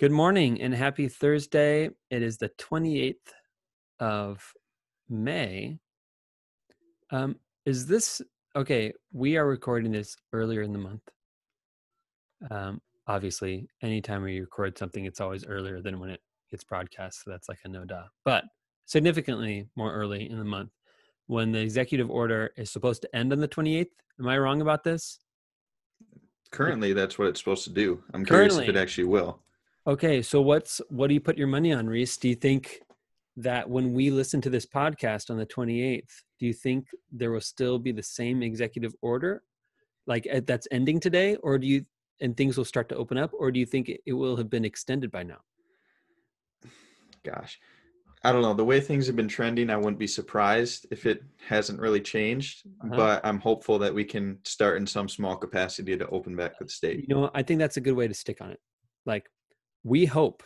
[0.00, 1.90] Good morning and happy Thursday.
[2.10, 3.16] It is the 28th
[3.98, 4.42] of
[5.10, 5.76] May.
[7.10, 7.36] Um,
[7.66, 8.22] is this
[8.56, 8.94] okay?
[9.12, 11.02] We are recording this earlier in the month.
[12.50, 17.22] Um, obviously, anytime we record something, it's always earlier than when it gets broadcast.
[17.22, 18.44] So that's like a no duh, but
[18.86, 20.70] significantly more early in the month
[21.26, 23.88] when the executive order is supposed to end on the 28th.
[24.18, 25.18] Am I wrong about this?
[26.52, 28.02] Currently, that's what it's supposed to do.
[28.14, 29.42] I'm curious if it actually will.
[29.86, 32.16] Okay, so what's what do you put your money on, Reese?
[32.16, 32.80] Do you think
[33.36, 37.40] that when we listen to this podcast on the 28th, do you think there will
[37.40, 39.42] still be the same executive order
[40.06, 41.84] like that's ending today or do you
[42.20, 44.64] and things will start to open up or do you think it will have been
[44.64, 45.38] extended by now?
[47.24, 47.58] Gosh.
[48.22, 48.52] I don't know.
[48.52, 52.66] The way things have been trending, I wouldn't be surprised if it hasn't really changed.
[52.84, 52.94] Uh-huh.
[52.94, 56.68] But I'm hopeful that we can start in some small capacity to open back the
[56.68, 57.06] state.
[57.08, 58.60] You know, I think that's a good way to stick on it.
[59.06, 59.30] Like
[59.84, 60.42] we hope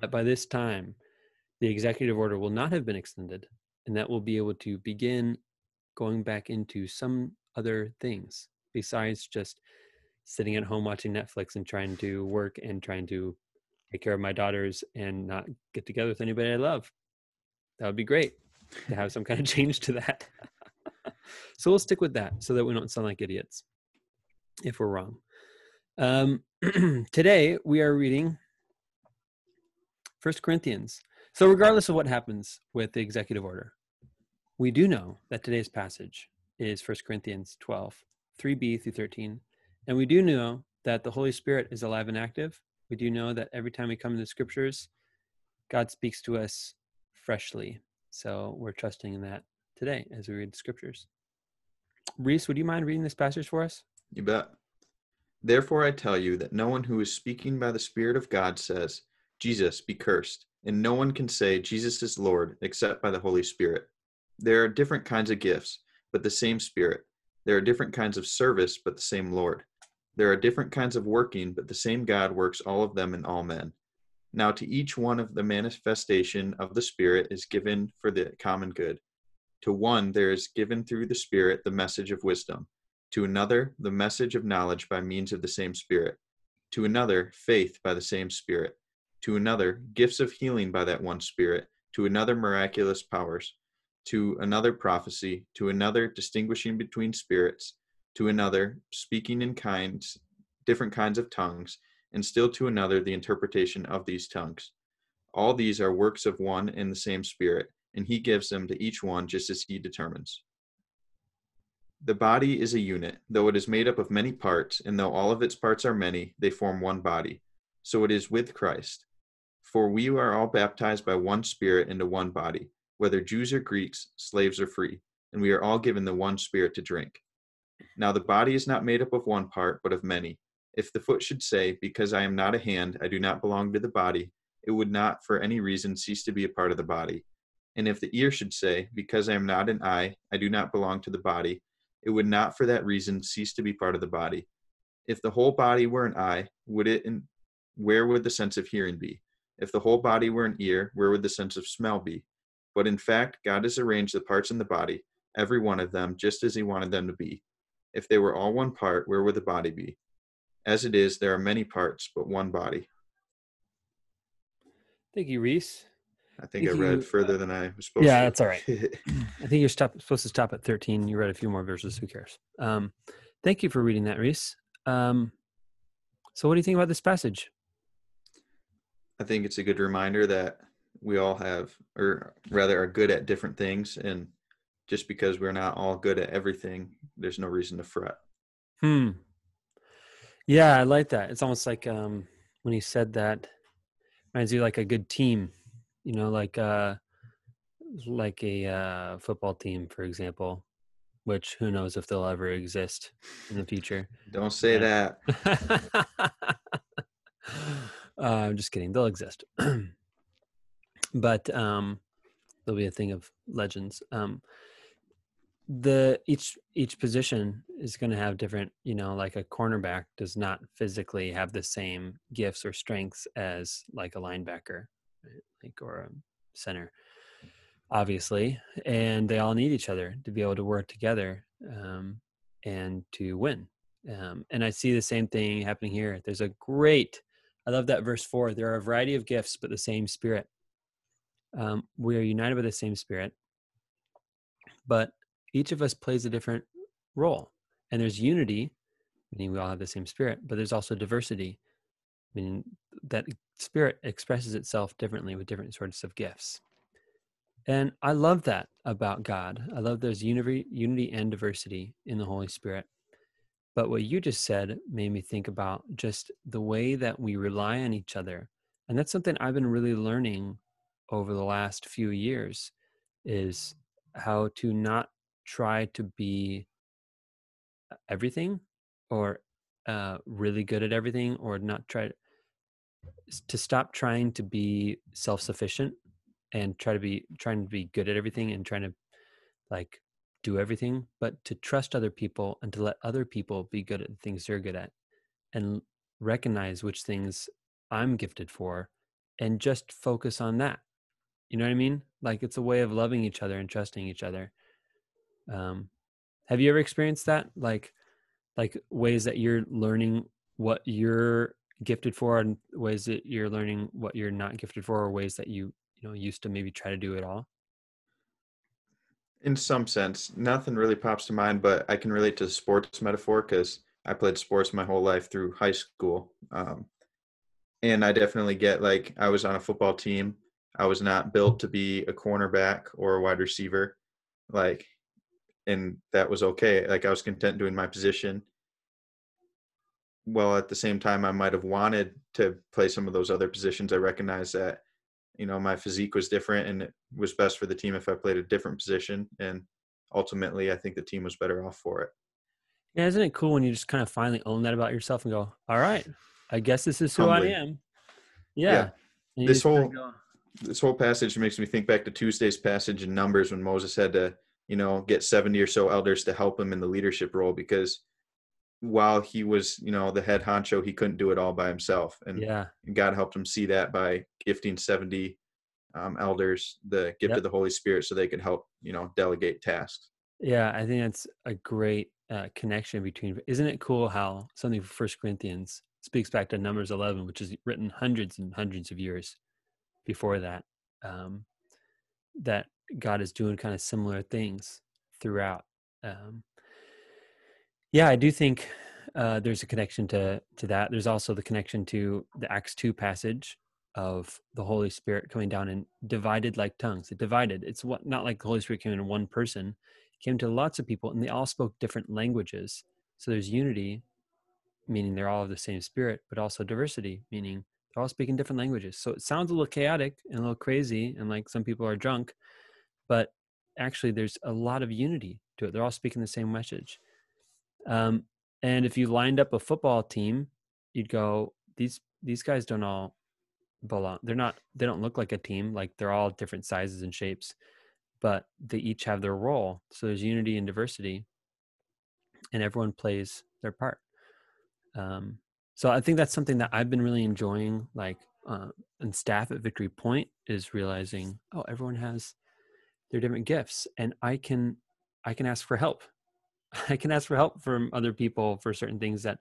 [0.00, 0.94] that by this time,
[1.60, 3.46] the executive order will not have been extended
[3.86, 5.36] and that we'll be able to begin
[5.96, 9.60] going back into some other things besides just
[10.24, 13.36] sitting at home watching Netflix and trying to work and trying to
[13.92, 16.90] take care of my daughters and not get together with anybody I love.
[17.78, 18.34] That would be great
[18.88, 20.26] to have some kind of change to that.
[21.58, 23.64] so we'll stick with that so that we don't sound like idiots
[24.64, 25.16] if we're wrong.
[25.98, 26.42] Um,
[27.12, 28.36] today we are reading
[30.24, 31.02] First Corinthians.
[31.34, 33.74] So, regardless of what happens with the executive order,
[34.56, 37.94] we do know that today's passage is First Corinthians 12,
[38.40, 39.40] 3b through 13.
[39.86, 42.58] And we do know that the Holy Spirit is alive and active.
[42.88, 44.88] We do know that every time we come to the scriptures,
[45.70, 46.72] God speaks to us
[47.12, 47.80] freshly.
[48.08, 49.42] So, we're trusting in that
[49.76, 51.06] today as we read the scriptures.
[52.16, 53.82] Reese, would you mind reading this passage for us?
[54.14, 54.48] You bet.
[55.42, 58.58] Therefore, I tell you that no one who is speaking by the Spirit of God
[58.58, 59.02] says,
[59.40, 63.42] Jesus be cursed, and no one can say Jesus is Lord except by the Holy
[63.42, 63.88] Spirit.
[64.38, 65.80] There are different kinds of gifts,
[66.12, 67.02] but the same Spirit.
[67.44, 69.62] There are different kinds of service, but the same Lord.
[70.16, 73.24] There are different kinds of working, but the same God works all of them in
[73.24, 73.72] all men.
[74.32, 78.70] Now, to each one of the manifestation of the Spirit is given for the common
[78.70, 78.98] good.
[79.62, 82.66] To one, there is given through the Spirit the message of wisdom.
[83.12, 86.16] To another, the message of knowledge by means of the same Spirit.
[86.72, 88.76] To another, faith by the same Spirit
[89.24, 93.54] to another gifts of healing by that one Spirit, to another miraculous powers,
[94.04, 97.76] to another prophecy, to another distinguishing between spirits,
[98.14, 100.18] to another speaking in kinds,
[100.66, 101.78] different kinds of tongues,
[102.12, 104.72] and still to another the interpretation of these tongues.
[105.32, 108.82] All these are works of one and the same Spirit, and He gives them to
[108.82, 110.42] each one just as He determines.
[112.04, 115.14] The body is a unit, though it is made up of many parts, and though
[115.14, 117.40] all of its parts are many, they form one body.
[117.82, 119.06] So it is with Christ.
[119.64, 124.12] For we are all baptized by one Spirit into one body, whether Jews or Greeks,
[124.16, 125.00] slaves or free,
[125.32, 127.20] and we are all given the one Spirit to drink.
[127.96, 130.38] Now the body is not made up of one part, but of many.
[130.76, 133.72] If the foot should say, Because I am not a hand, I do not belong
[133.72, 134.30] to the body,
[134.66, 137.24] it would not for any reason cease to be a part of the body.
[137.76, 140.72] And if the ear should say, Because I am not an eye, I do not
[140.72, 141.60] belong to the body,
[142.02, 144.46] it would not for that reason cease to be part of the body.
[145.06, 147.24] If the whole body were an eye, would it in,
[147.76, 149.20] where would the sense of hearing be?
[149.58, 152.24] If the whole body were an ear, where would the sense of smell be?
[152.74, 155.04] But in fact, God has arranged the parts in the body,
[155.36, 157.42] every one of them, just as He wanted them to be.
[157.92, 159.96] If they were all one part, where would the body be?
[160.66, 162.88] As it is, there are many parts, but one body.
[165.14, 165.84] Thank you, Reese.
[166.40, 167.02] I think Thank I read you.
[167.02, 168.18] further than I was supposed yeah, to.
[168.18, 168.64] Yeah, that's all right.
[169.42, 171.06] I think you're stop, supposed to stop at 13.
[171.06, 171.96] You read a few more verses.
[171.96, 172.38] Who cares?
[172.58, 172.92] Um,
[173.44, 174.56] thank you for reading that, Reese.
[174.86, 175.30] Um,
[176.34, 177.50] so, what do you think about this passage?
[179.24, 180.58] I think it's a good reminder that
[181.00, 183.96] we all have, or rather, are good at different things.
[183.96, 184.26] And
[184.86, 188.16] just because we're not all good at everything, there's no reason to fret.
[188.82, 189.12] Hmm.
[190.46, 191.30] Yeah, I like that.
[191.30, 192.28] It's almost like um,
[192.64, 193.46] when he said that,
[194.34, 195.52] reminds you like a good team,
[196.04, 196.96] you know, like uh,
[198.06, 200.66] like a uh, football team, for example.
[201.24, 203.12] Which who knows if they'll ever exist
[203.48, 204.06] in the future?
[204.30, 205.12] Don't say yeah.
[205.42, 206.58] that.
[208.24, 208.92] Uh, I'm just kidding.
[208.92, 209.44] They'll exist.
[211.14, 212.00] but um,
[212.64, 214.02] there'll be a thing of legends.
[214.12, 214.40] Um,
[215.68, 220.36] the each each position is going to have different you know like a cornerback does
[220.36, 224.84] not physically have the same gifts or strengths as like a linebacker
[225.24, 225.42] right?
[225.62, 226.08] like or a
[226.52, 226.92] center
[227.90, 231.46] obviously and they all need each other to be able to work together
[231.82, 232.20] um,
[232.66, 233.66] and to win
[234.20, 237.22] um, and i see the same thing happening here there's a great
[237.66, 240.46] i love that verse 4 there are a variety of gifts but the same spirit
[241.58, 243.32] um, we are united by the same spirit
[244.86, 245.12] but
[245.52, 246.64] each of us plays a different
[247.14, 247.52] role.
[247.90, 248.72] And there's unity,
[249.32, 251.58] meaning we all have the same spirit, but there's also diversity,
[252.34, 252.64] meaning
[253.08, 253.24] that
[253.58, 256.60] spirit expresses itself differently with different sorts of gifts.
[257.66, 259.62] And I love that about God.
[259.74, 262.84] I love there's unity, unity and diversity in the Holy Spirit.
[263.74, 267.80] But what you just said made me think about just the way that we rely
[267.80, 268.48] on each other.
[268.88, 270.58] And that's something I've been really learning
[271.10, 272.72] over the last few years
[273.24, 273.74] is
[274.14, 275.08] how to not
[275.44, 276.66] try to be
[278.08, 278.60] everything
[279.10, 279.40] or
[279.86, 282.10] uh, really good at everything or not try
[283.48, 285.94] to stop trying to be self-sufficient
[286.52, 288.94] and try to be trying to be good at everything and trying to
[289.70, 290.00] like
[290.44, 294.08] do everything but to trust other people and to let other people be good at
[294.08, 294.92] the things they're good at
[295.52, 295.82] and
[296.20, 297.48] recognize which things
[297.90, 298.88] i'm gifted for
[299.40, 300.78] and just focus on that
[301.50, 304.06] you know what i mean like it's a way of loving each other and trusting
[304.06, 304.52] each other
[305.52, 305.88] um,
[306.46, 307.50] have you ever experienced that?
[307.56, 307.92] Like,
[308.56, 310.26] like ways that you're learning
[310.56, 315.10] what you're gifted for, and ways that you're learning what you're not gifted for, or
[315.10, 317.48] ways that you you know used to maybe try to do it all.
[319.44, 323.00] In some sense, nothing really pops to mind, but I can relate to the sports
[323.02, 326.32] metaphor because I played sports my whole life through high school.
[326.50, 326.86] Um,
[327.82, 330.34] and I definitely get like I was on a football team.
[330.76, 333.96] I was not built to be a cornerback or a wide receiver.
[334.50, 334.86] Like
[335.66, 336.86] and that was okay.
[336.86, 338.42] Like I was content doing my position.
[340.26, 343.48] Well, at the same time, I might have wanted to play some of those other
[343.48, 343.92] positions.
[343.92, 344.80] I recognize that,
[345.36, 348.14] you know, my physique was different and it was best for the team if I
[348.14, 349.28] played a different position.
[349.40, 349.62] And
[350.14, 352.10] ultimately, I think the team was better off for it.
[352.94, 355.32] Yeah, isn't it cool when you just kind of finally own that about yourself and
[355.32, 356.06] go, all right,
[356.50, 357.54] I guess this is who Humbly.
[357.54, 357.78] I am.
[358.54, 358.90] Yeah.
[359.36, 359.46] yeah.
[359.46, 359.92] This whole
[360.62, 364.12] this whole passage makes me think back to Tuesday's passage in Numbers when Moses had
[364.12, 364.34] to
[364.68, 368.02] you know get 70 or so elders to help him in the leadership role because
[368.80, 372.18] while he was you know the head honcho he couldn't do it all by himself
[372.26, 375.38] and yeah god helped him see that by gifting 70
[375.94, 377.36] um, elders the gift yep.
[377.38, 380.10] of the holy spirit so they could help you know delegate tasks
[380.40, 384.92] yeah i think that's a great uh, connection between isn't it cool how something for
[384.92, 389.36] first corinthians speaks back to numbers 11 which is written hundreds and hundreds of years
[390.04, 390.64] before that
[391.04, 391.44] um,
[392.42, 392.66] that
[392.98, 394.80] God is doing kind of similar things
[395.20, 395.64] throughout.
[396.02, 396.42] Um,
[397.94, 398.68] yeah, I do think
[399.14, 400.90] uh, there's a connection to to that.
[400.90, 403.56] There's also the connection to the Acts two passage
[403.94, 407.12] of the Holy Spirit coming down and divided like tongues.
[407.12, 407.62] It divided.
[407.62, 409.76] It's what not like the Holy Spirit came in one person.
[410.18, 412.82] It came to lots of people, and they all spoke different languages.
[413.18, 414.02] So there's unity,
[414.88, 417.64] meaning they're all of the same spirit, but also diversity, meaning
[417.94, 418.98] they're all speaking different languages.
[418.98, 421.94] So it sounds a little chaotic and a little crazy, and like some people are
[421.94, 422.34] drunk,
[423.08, 423.32] but
[423.78, 427.00] actually there's a lot of unity to it they're all speaking the same message
[427.86, 428.22] um,
[428.62, 430.46] and if you lined up a football team
[430.92, 433.14] you'd go these these guys don't all
[433.86, 437.14] belong they're not they don't look like a team like they're all different sizes and
[437.14, 437.54] shapes
[438.24, 439.82] but they each have their role.
[439.90, 441.26] So there's unity and diversity
[442.54, 443.98] and everyone plays their part.
[444.96, 445.36] Um,
[445.74, 448.16] so i think that's something that i've been really enjoying like
[448.48, 448.68] uh,
[449.00, 452.34] and staff at victory point is realizing oh everyone has
[453.10, 454.76] their different gifts and i can
[455.24, 456.04] i can ask for help
[456.88, 459.38] i can ask for help from other people for certain things that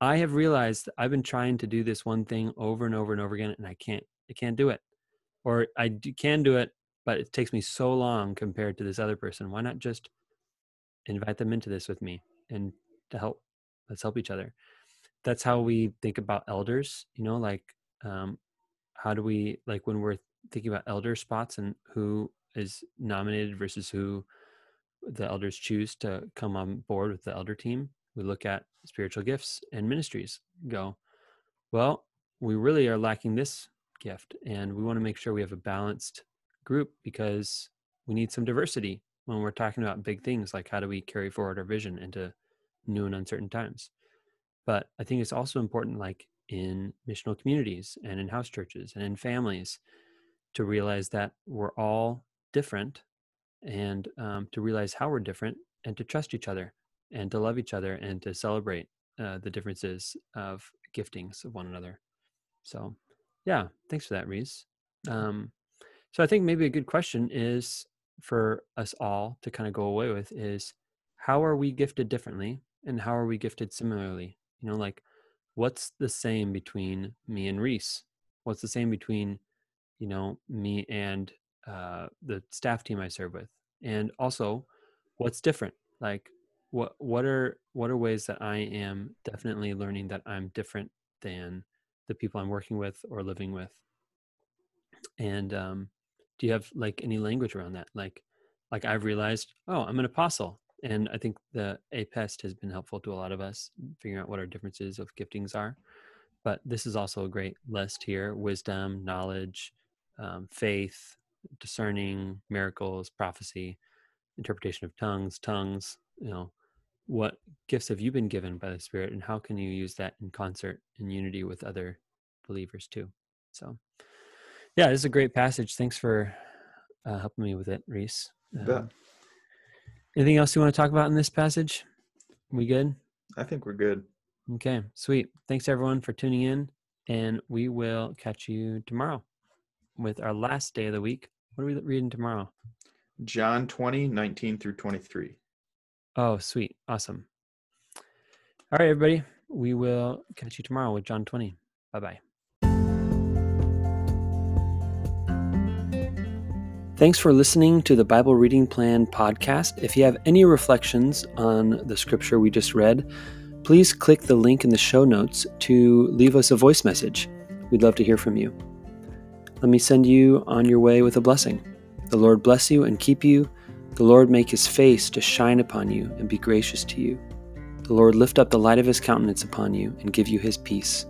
[0.00, 3.20] i have realized i've been trying to do this one thing over and over and
[3.20, 4.80] over again and i can't i can't do it.
[5.44, 6.70] Or i do, can do it
[7.04, 9.50] but it takes me so long compared to this other person.
[9.50, 10.08] Why not just
[11.06, 12.72] invite them into this with me and
[13.10, 13.42] to help
[13.90, 14.54] let's help each other.
[15.22, 17.62] That's how we think about elders you know like
[18.04, 18.38] um
[18.94, 20.16] how do we like when we're
[20.50, 24.24] thinking about elder spots and who is nominated versus who
[25.06, 29.22] the elders choose to come on board with the elder team, we look at spiritual
[29.22, 30.40] gifts and ministries.
[30.68, 30.96] Go,
[31.72, 32.04] well,
[32.40, 33.68] we really are lacking this
[34.00, 36.24] gift, and we want to make sure we have a balanced
[36.64, 37.70] group because
[38.06, 41.30] we need some diversity when we're talking about big things like how do we carry
[41.30, 42.32] forward our vision into
[42.86, 43.90] new and uncertain times.
[44.66, 49.04] But I think it's also important, like in missional communities and in house churches and
[49.04, 49.78] in families,
[50.54, 53.02] to realize that we're all different
[53.64, 56.72] and um, to realize how we're different and to trust each other
[57.12, 61.66] and to love each other and to celebrate uh, the differences of giftings of one
[61.66, 62.00] another.
[62.62, 62.96] So,
[63.44, 64.66] yeah, thanks for that, Reese.
[65.08, 65.52] Um,
[66.12, 67.86] so, I think maybe a good question is
[68.20, 70.74] for us all to kind of go away with is
[71.16, 74.38] how are we gifted differently and how are we gifted similarly?
[74.60, 75.02] You know, like
[75.54, 78.04] what's the same between me and Reese?
[78.44, 79.38] What's the same between,
[79.98, 81.32] you know, me and
[81.66, 83.48] uh, the staff team I serve with?
[83.82, 84.66] And also,
[85.16, 85.74] what's different?
[86.00, 86.30] Like,
[86.70, 90.90] what what are what are ways that I am definitely learning that I'm different
[91.20, 91.64] than
[92.08, 93.70] the people I'm working with or living with?
[95.18, 95.88] And um,
[96.38, 97.88] do you have like any language around that?
[97.94, 98.22] Like,
[98.72, 103.00] like I've realized, oh, I'm an apostle, and I think the APEST has been helpful
[103.00, 105.76] to a lot of us figuring out what our differences of giftings are.
[106.42, 109.72] But this is also a great list here: wisdom, knowledge,
[110.18, 111.16] um, faith,
[111.60, 113.78] discerning, miracles, prophecy,
[114.38, 115.98] interpretation of tongues, tongues.
[116.18, 116.52] You know,
[117.06, 117.36] what
[117.68, 120.30] gifts have you been given by the Spirit, and how can you use that in
[120.30, 121.98] concert in unity with other
[122.46, 123.08] believers too?
[123.52, 123.78] So,
[124.76, 125.76] yeah, this is a great passage.
[125.76, 126.34] Thanks for
[127.06, 128.30] uh, helping me with it, Reese.
[128.66, 128.88] Um,
[130.16, 131.84] anything else you want to talk about in this passage?
[132.50, 132.94] We good?
[133.36, 134.04] I think we're good.
[134.54, 135.28] Okay, sweet.
[135.48, 136.70] Thanks everyone for tuning in,
[137.08, 139.22] and we will catch you tomorrow
[139.96, 141.30] with our last day of the week.
[141.54, 142.50] What are we reading tomorrow?
[143.24, 145.36] John 20, 19 through 23.
[146.16, 146.74] Oh, sweet.
[146.88, 147.26] Awesome.
[147.96, 149.22] All right, everybody.
[149.48, 151.56] We will catch you tomorrow with John 20.
[151.92, 152.18] Bye bye.
[156.96, 159.80] Thanks for listening to the Bible Reading Plan podcast.
[159.82, 163.08] If you have any reflections on the scripture we just read,
[163.62, 167.28] please click the link in the show notes to leave us a voice message.
[167.70, 168.73] We'd love to hear from you.
[169.64, 171.58] Let me send you on your way with a blessing.
[172.10, 173.48] The Lord bless you and keep you.
[173.94, 177.18] The Lord make his face to shine upon you and be gracious to you.
[177.84, 180.58] The Lord lift up the light of his countenance upon you and give you his
[180.58, 181.06] peace.